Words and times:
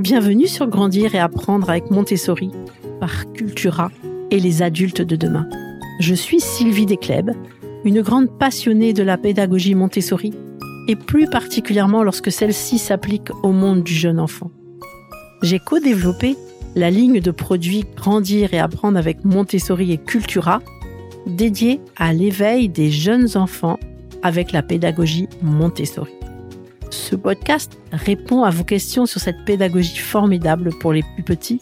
Bienvenue 0.00 0.46
sur 0.46 0.66
Grandir 0.66 1.14
et 1.14 1.18
apprendre 1.18 1.68
avec 1.68 1.90
Montessori 1.90 2.50
par 3.00 3.30
Cultura 3.34 3.90
et 4.30 4.40
les 4.40 4.62
adultes 4.62 5.02
de 5.02 5.14
demain. 5.14 5.46
Je 6.00 6.14
suis 6.14 6.40
Sylvie 6.40 6.86
Descleb, 6.86 7.32
une 7.84 8.00
grande 8.00 8.30
passionnée 8.38 8.94
de 8.94 9.02
la 9.02 9.18
pédagogie 9.18 9.74
Montessori 9.74 10.32
et 10.88 10.96
plus 10.96 11.28
particulièrement 11.28 12.02
lorsque 12.02 12.32
celle-ci 12.32 12.78
s'applique 12.78 13.28
au 13.42 13.52
monde 13.52 13.82
du 13.82 13.92
jeune 13.92 14.18
enfant. 14.18 14.50
J'ai 15.42 15.58
co-développé 15.58 16.34
la 16.76 16.90
ligne 16.90 17.20
de 17.20 17.30
produits 17.30 17.84
Grandir 17.94 18.54
et 18.54 18.58
apprendre 18.58 18.96
avec 18.96 19.22
Montessori 19.26 19.92
et 19.92 19.98
Cultura 19.98 20.62
dédiée 21.26 21.78
à 21.96 22.14
l'éveil 22.14 22.70
des 22.70 22.90
jeunes 22.90 23.36
enfants 23.36 23.78
avec 24.22 24.52
la 24.52 24.62
pédagogie 24.62 25.28
Montessori. 25.42 26.19
Ce 26.90 27.14
podcast 27.14 27.78
répond 27.92 28.42
à 28.42 28.50
vos 28.50 28.64
questions 28.64 29.06
sur 29.06 29.20
cette 29.20 29.44
pédagogie 29.44 29.98
formidable 29.98 30.70
pour 30.80 30.92
les 30.92 31.04
plus 31.14 31.22
petits, 31.22 31.60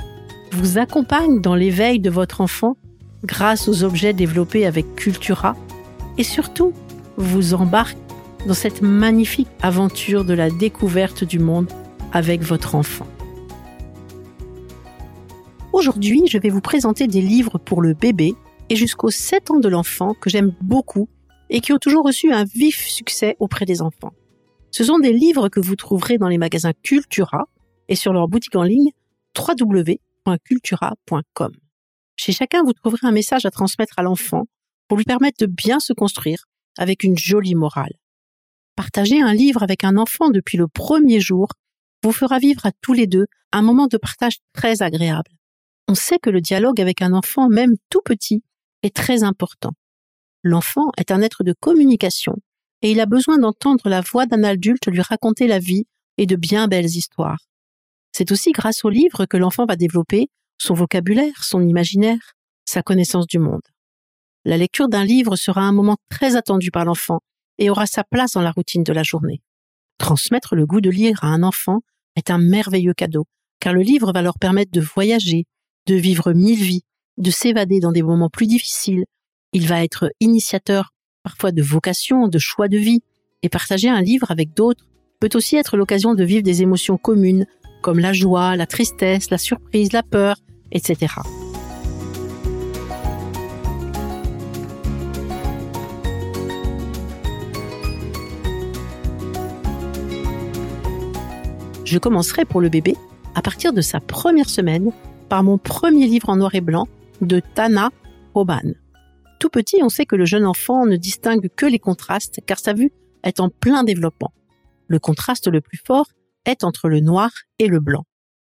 vous 0.52 0.78
accompagne 0.78 1.42
dans 1.42 1.55
l'éveil 1.55 2.00
de 2.00 2.09
votre 2.09 2.41
enfant 2.41 2.77
grâce 3.24 3.69
aux 3.69 3.84
objets 3.84 4.14
développés 4.14 4.64
avec 4.64 4.95
Cultura 4.96 5.55
et 6.16 6.24
surtout 6.24 6.72
vous 7.16 7.52
embarque 7.52 7.98
dans 8.46 8.55
cette 8.55 8.80
magnifique 8.80 9.48
aventure 9.60 10.24
de 10.24 10.33
la 10.33 10.48
découverte 10.48 11.24
du 11.24 11.38
monde 11.38 11.70
avec 12.12 12.42
votre 12.42 12.74
enfant. 12.74 13.06
Aujourd'hui, 15.74 16.22
je 16.27 16.38
vais 16.38 16.48
vous 16.48 16.62
présenter 16.62 17.06
des 17.06 17.20
livres 17.20 17.58
pour 17.58 17.83
le 17.83 17.92
bébé 17.92 18.34
et 18.70 18.77
jusqu'aux 18.77 19.10
7 19.10 19.50
ans 19.50 19.60
de 19.60 19.69
l'enfant 19.69 20.14
que 20.14 20.30
j'aime 20.30 20.55
beaucoup 20.62 21.08
et 21.50 21.60
qui 21.60 21.72
ont 21.72 21.78
toujours 21.78 22.05
reçu 22.05 22.33
un 22.33 22.45
vif 22.45 22.86
succès 22.86 23.36
auprès 23.41 23.66
des 23.66 23.83
enfants. 23.83 24.12
Ce 24.70 24.84
sont 24.84 24.98
des 24.98 25.12
livres 25.12 25.48
que 25.48 25.60
vous 25.60 25.77
trouverez 25.77 26.18
dans 26.18 26.28
les 26.28 26.38
magasins 26.38 26.72
Cultura 26.82 27.46
et 27.88 27.96
sur 27.96 28.12
leur 28.12 28.28
boutique 28.28 28.56
en 28.56 28.62
ligne 28.62 28.91
www.cultura.com. 29.36 31.52
Chez 32.16 32.33
chacun, 32.33 32.62
vous 32.64 32.72
trouverez 32.72 33.06
un 33.06 33.12
message 33.12 33.44
à 33.47 33.50
transmettre 33.50 33.98
à 33.98 34.02
l'enfant 34.02 34.44
pour 34.88 34.98
lui 34.98 35.05
permettre 35.05 35.38
de 35.41 35.47
bien 35.47 35.80
se 35.80 35.92
construire 35.92 36.44
avec 36.77 37.05
une 37.05 37.16
jolie 37.16 37.55
morale. 37.55 37.92
Partager 38.77 39.20
un 39.20 39.34
livre 39.34 39.62
avec 39.62 39.84
un 39.84 39.97
enfant 39.97 40.30
depuis 40.30 40.58
le 40.58 40.69
premier 40.69 41.20
jour 41.20 41.48
vous 42.03 42.12
fera 42.12 42.38
vivre 42.38 42.66
à 42.66 42.72
tous 42.80 42.92
les 42.92 43.06
deux 43.06 43.27
un 43.53 43.62
moment 43.62 43.86
de 43.86 43.97
partage 43.97 44.38
très 44.53 44.82
agréable. 44.82 45.30
On 45.88 45.94
sait 45.94 46.19
que 46.19 46.30
le 46.30 46.41
dialogue 46.41 46.80
avec 46.80 47.03
un 47.03 47.12
enfant, 47.12 47.48
même 47.48 47.75
tout 47.91 48.03
petit, 48.05 48.42
est 48.82 48.94
très 48.94 49.22
important. 49.22 49.72
L'enfant 50.42 50.91
est 50.97 51.10
un 51.10 51.22
être 51.22 51.42
de 51.42 51.55
communication 51.58 52.36
et 52.83 52.93
il 52.93 53.01
a 53.01 53.07
besoin 53.07 53.39
d'entendre 53.39 53.89
la 53.89 54.01
voix 54.01 54.27
d'un 54.27 54.45
adulte 54.45 54.87
lui 54.89 55.01
raconter 55.01 55.47
la 55.47 55.59
vie 55.59 55.87
et 56.17 56.27
de 56.27 56.37
bien 56.37 56.69
belles 56.69 56.87
histoires. 56.87 57.48
C'est 58.12 58.33
aussi 58.33 58.53
grâce 58.53 58.84
au 58.84 58.91
livre 58.91 59.27
que 59.27 59.37
l'enfant 59.37 59.67
va 59.67 59.77
développer 59.77 60.29
son 60.59 60.75
vocabulaire, 60.75 61.45
son 61.45 61.62
imaginaire, 61.62 62.34
sa 62.65 62.83
connaissance 62.83 63.27
du 63.27 63.39
monde. 63.39 63.62
La 64.45 64.56
lecture 64.56 64.89
d'un 64.89 65.05
livre 65.05 65.37
sera 65.37 65.62
un 65.62 65.73
moment 65.73 65.97
très 66.09 66.37
attendu 66.37 66.71
par 66.71 66.84
l'enfant 66.84 67.21
et 67.59 67.71
aura 67.71 67.87
sa 67.87 68.05
place 68.05 68.33
dans 68.33 68.43
la 68.43 68.51
routine 68.51 68.83
de 68.83 68.93
la 68.93 69.03
journée. 69.03 69.41
Transmettre 69.99 70.55
le 70.55 70.67
goût 70.67 70.81
de 70.81 70.91
lire 70.91 71.23
à 71.23 71.29
un 71.29 71.43
enfant 71.43 71.81
est 72.17 72.31
un 72.31 72.39
merveilleux 72.39 72.95
cadeau, 72.95 73.27
car 73.61 73.73
le 73.73 73.83
livre 73.83 74.12
va 74.12 74.23
leur 74.23 74.39
permettre 74.39 74.71
de 74.73 74.81
voyager, 74.81 75.45
de 75.87 75.95
vivre 75.95 76.33
mille 76.33 76.62
vies, 76.62 76.84
de 77.17 77.31
s'évader 77.31 77.81
dans 77.81 77.93
des 77.93 78.03
moments 78.03 78.31
plus 78.31 78.47
difficiles. 78.47 79.05
Il 79.53 79.67
va 79.67 79.83
être 79.83 80.11
initiateur 80.21 80.93
parfois 81.29 81.53
de 81.53 81.61
vocation, 81.62 82.27
de 82.27 82.39
choix 82.39 82.69
de 82.69 82.79
vie, 82.79 83.03
et 83.43 83.51
partager 83.51 83.91
un 83.91 84.01
livre 84.01 84.31
avec 84.31 84.55
d'autres 84.55 84.87
peut 85.21 85.29
aussi 85.34 85.57
être 85.57 85.77
l'occasion 85.77 86.15
de 86.15 86.25
vivre 86.25 86.43
des 86.43 86.62
émotions 86.62 86.97
communes, 86.97 87.45
comme 87.83 87.98
la 87.98 88.15
joie, 88.15 88.57
la 88.57 88.65
tristesse, 88.65 89.31
la 89.31 89.37
surprise, 89.37 89.93
la 89.93 90.03
peur, 90.03 90.37
etc. 90.73 91.12
Je 101.84 101.99
commencerai 101.99 102.47
pour 102.47 102.62
le 102.62 102.71
bébé, 102.71 102.97
à 103.34 103.43
partir 103.43 103.75
de 103.75 103.83
sa 103.83 104.00
première 104.00 104.49
semaine, 104.49 104.93
par 105.28 105.43
mon 105.43 105.59
premier 105.59 106.06
livre 106.06 106.31
en 106.31 106.37
noir 106.37 106.55
et 106.55 106.62
blanc 106.62 106.88
de 107.21 107.43
Tana 107.55 107.91
Oban 108.34 108.72
tout 109.38 109.49
petit, 109.49 109.78
on 109.82 109.88
sait 109.88 110.06
que 110.06 110.16
le 110.16 110.25
jeune 110.25 110.47
enfant 110.47 110.87
ne 110.87 110.97
distingue 110.97 111.49
que 111.54 111.66
les 111.66 111.78
contrastes 111.78 112.41
car 112.47 112.59
sa 112.59 112.72
vue 112.72 112.93
est 113.22 113.41
en 113.41 113.49
plein 113.49 113.84
développement. 113.84 114.32
Le 114.87 114.99
contraste 114.99 115.49
le 115.49 115.60
plus 115.60 115.78
fort 115.84 116.06
est 116.44 116.65
entre 116.65 116.88
le 116.88 117.00
noir 117.00 117.31
et 117.59 117.66
le 117.66 117.81
blanc. 117.81 118.04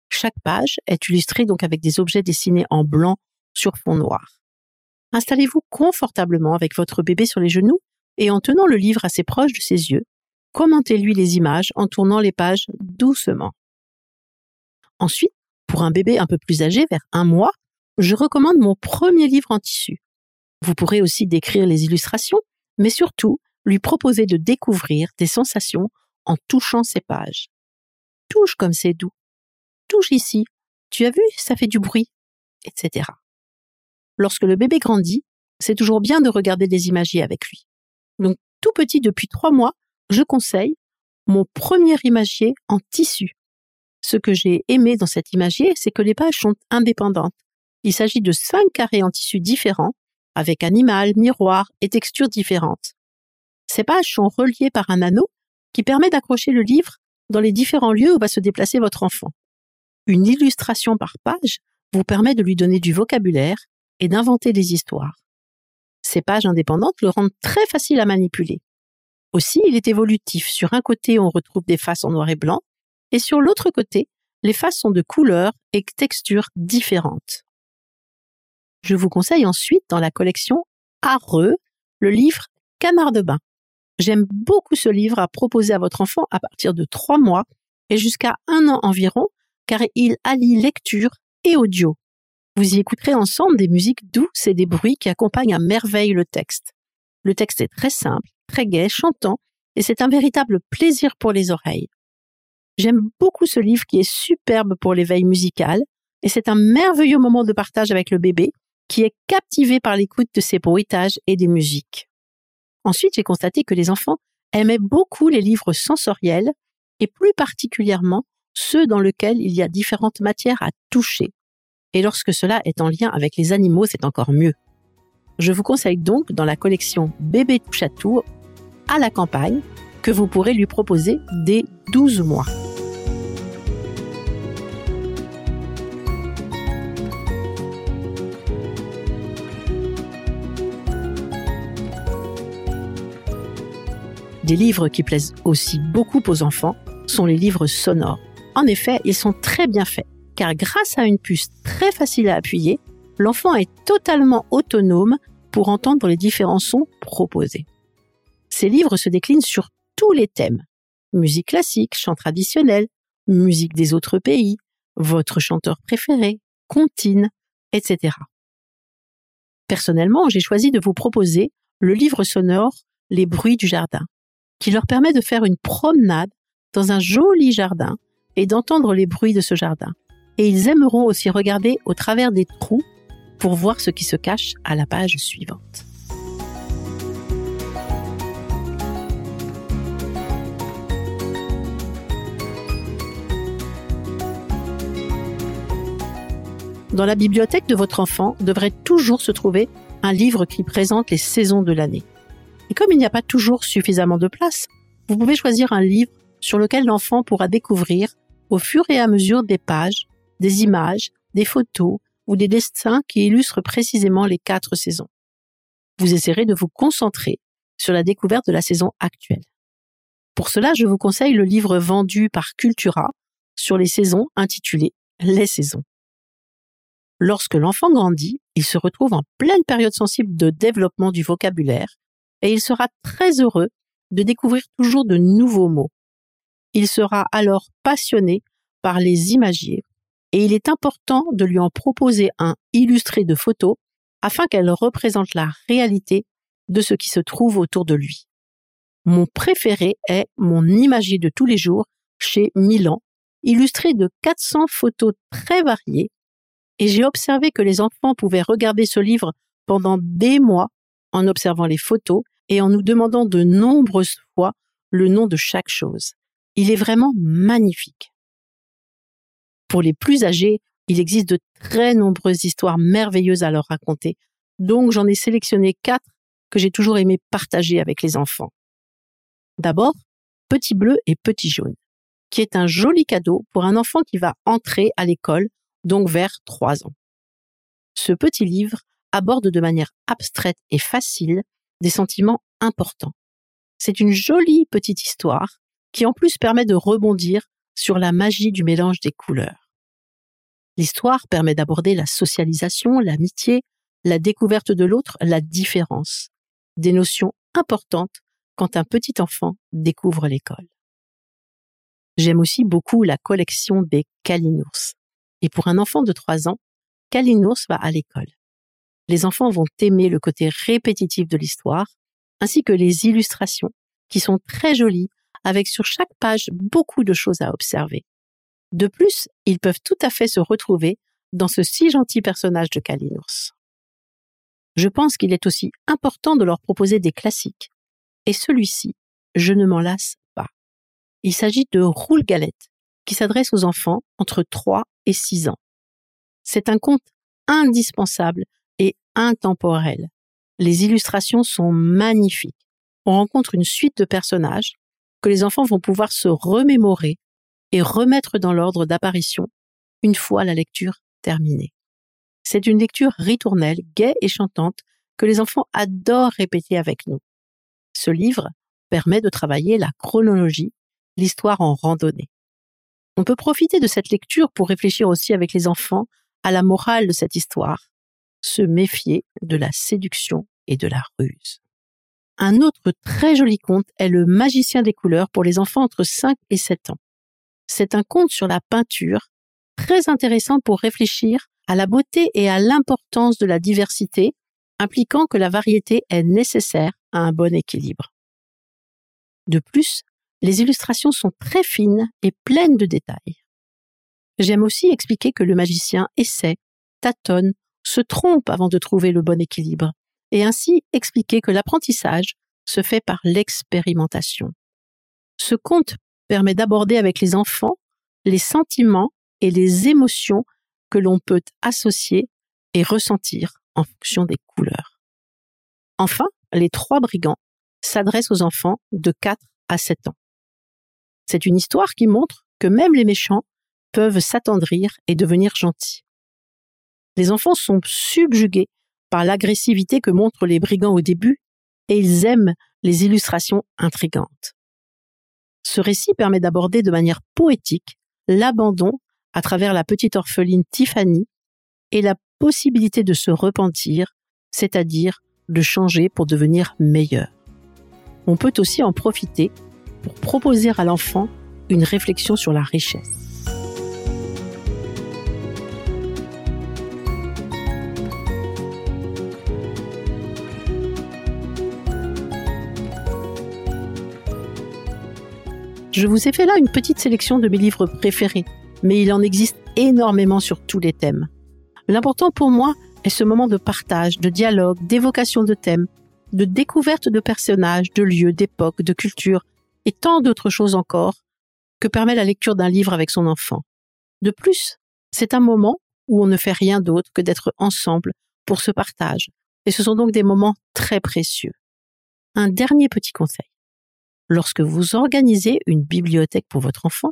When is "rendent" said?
67.09-67.33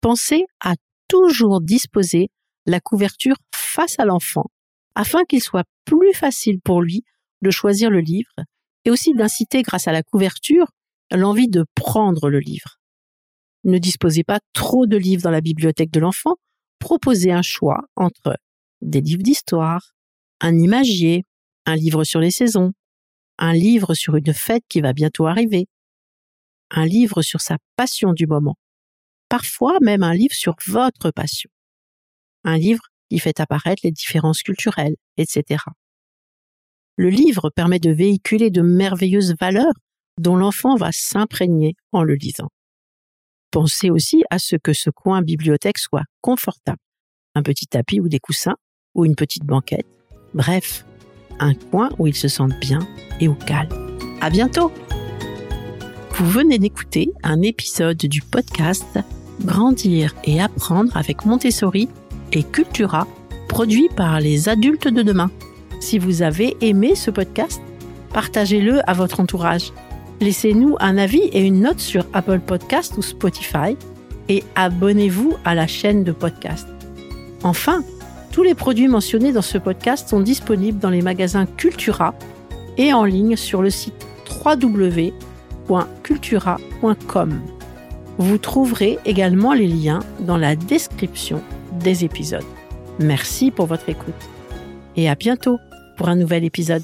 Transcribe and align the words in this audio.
pensez 0.00 0.44
à 0.60 0.74
toujours 1.08 1.60
disposer 1.60 2.28
la 2.66 2.80
couverture 2.80 3.36
face 3.54 3.98
à 3.98 4.04
l'enfant 4.04 4.46
afin 4.94 5.24
qu'il 5.24 5.42
soit 5.42 5.64
plus 5.84 6.14
facile 6.14 6.60
pour 6.60 6.82
lui 6.82 7.04
de 7.42 7.50
choisir 7.50 7.90
le 7.90 8.00
livre 8.00 8.34
et 8.84 8.90
aussi 8.90 9.12
d'inciter 9.12 9.62
grâce 9.62 9.86
à 9.86 9.92
la 9.92 10.02
couverture 10.02 10.72
l'envie 11.12 11.48
de 11.48 11.64
prendre 11.74 12.28
le 12.28 12.40
livre. 12.40 12.78
Ne 13.64 13.78
disposez 13.78 14.24
pas 14.24 14.40
trop 14.52 14.86
de 14.86 14.96
livres 14.96 15.22
dans 15.22 15.30
la 15.30 15.40
bibliothèque 15.40 15.90
de 15.90 16.00
l'enfant, 16.00 16.36
proposez 16.78 17.30
un 17.30 17.42
choix 17.42 17.84
entre 17.94 18.36
des 18.80 19.00
livres 19.00 19.22
d'histoire, 19.22 19.92
un 20.40 20.56
imagier, 20.56 21.24
un 21.66 21.76
livre 21.76 22.04
sur 22.04 22.20
les 22.20 22.30
saisons, 22.30 22.72
un 23.38 23.52
livre 23.52 23.94
sur 23.94 24.16
une 24.16 24.32
fête 24.32 24.64
qui 24.68 24.80
va 24.80 24.92
bientôt 24.92 25.26
arriver, 25.26 25.66
un 26.70 26.86
livre 26.86 27.22
sur 27.22 27.40
sa 27.40 27.58
passion 27.76 28.12
du 28.12 28.26
moment, 28.26 28.56
parfois 29.28 29.78
même 29.80 30.02
un 30.02 30.14
livre 30.14 30.34
sur 30.34 30.56
votre 30.66 31.10
passion, 31.10 31.50
un 32.44 32.58
livre 32.58 32.82
qui 33.08 33.18
fait 33.18 33.40
apparaître 33.40 33.82
les 33.84 33.92
différences 33.92 34.42
culturelles, 34.42 34.96
etc. 35.16 35.62
Le 36.96 37.10
livre 37.10 37.50
permet 37.50 37.78
de 37.78 37.90
véhiculer 37.90 38.50
de 38.50 38.62
merveilleuses 38.62 39.34
valeurs 39.38 39.74
dont 40.18 40.36
l'enfant 40.36 40.76
va 40.76 40.92
s'imprégner 40.92 41.74
en 41.92 42.02
le 42.02 42.14
lisant. 42.14 42.48
Pensez 43.50 43.90
aussi 43.90 44.24
à 44.30 44.38
ce 44.38 44.56
que 44.56 44.72
ce 44.72 44.90
coin 44.90 45.22
bibliothèque 45.22 45.78
soit 45.78 46.04
confortable. 46.20 46.78
Un 47.34 47.42
petit 47.42 47.66
tapis 47.66 48.00
ou 48.00 48.08
des 48.08 48.18
coussins, 48.18 48.56
ou 48.94 49.04
une 49.04 49.14
petite 49.14 49.44
banquette. 49.44 49.86
Bref, 50.34 50.84
un 51.38 51.54
coin 51.54 51.90
où 51.98 52.06
il 52.06 52.14
se 52.14 52.28
sente 52.28 52.58
bien 52.60 52.80
et 53.20 53.28
au 53.28 53.34
calme. 53.34 53.70
À 54.20 54.30
bientôt! 54.30 54.72
Vous 56.18 56.30
venez 56.30 56.58
d'écouter 56.58 57.12
un 57.22 57.42
épisode 57.42 57.98
du 57.98 58.22
podcast 58.22 58.98
Grandir 59.44 60.14
et 60.24 60.40
apprendre 60.40 60.96
avec 60.96 61.26
Montessori 61.26 61.90
et 62.32 62.42
Cultura, 62.42 63.06
produit 63.48 63.90
par 63.94 64.18
les 64.18 64.48
adultes 64.48 64.88
de 64.88 65.02
demain. 65.02 65.30
Si 65.78 65.98
vous 65.98 66.22
avez 66.22 66.56
aimé 66.62 66.94
ce 66.94 67.10
podcast, 67.10 67.60
partagez-le 68.14 68.80
à 68.88 68.94
votre 68.94 69.20
entourage. 69.20 69.74
Laissez-nous 70.22 70.76
un 70.80 70.96
avis 70.96 71.24
et 71.34 71.42
une 71.42 71.60
note 71.60 71.80
sur 71.80 72.06
Apple 72.14 72.40
Podcast 72.40 72.94
ou 72.96 73.02
Spotify 73.02 73.76
et 74.30 74.42
abonnez-vous 74.54 75.34
à 75.44 75.54
la 75.54 75.66
chaîne 75.66 76.02
de 76.02 76.12
podcast. 76.12 76.66
Enfin, 77.42 77.84
tous 78.32 78.42
les 78.42 78.54
produits 78.54 78.88
mentionnés 78.88 79.32
dans 79.32 79.42
ce 79.42 79.58
podcast 79.58 80.08
sont 80.08 80.20
disponibles 80.20 80.78
dans 80.78 80.88
les 80.88 81.02
magasins 81.02 81.44
Cultura 81.44 82.14
et 82.78 82.94
en 82.94 83.04
ligne 83.04 83.36
sur 83.36 83.60
le 83.60 83.68
site 83.68 84.06
www.cultura.com. 85.68 87.40
Vous 88.18 88.38
trouverez 88.38 88.98
également 89.04 89.52
les 89.52 89.68
liens 89.68 90.00
dans 90.20 90.38
la 90.38 90.56
description 90.56 91.42
des 91.72 92.04
épisodes. 92.04 92.44
Merci 92.98 93.50
pour 93.50 93.66
votre 93.66 93.88
écoute 93.88 94.14
et 94.96 95.08
à 95.08 95.14
bientôt 95.14 95.58
pour 95.96 96.08
un 96.08 96.16
nouvel 96.16 96.44
épisode. 96.44 96.82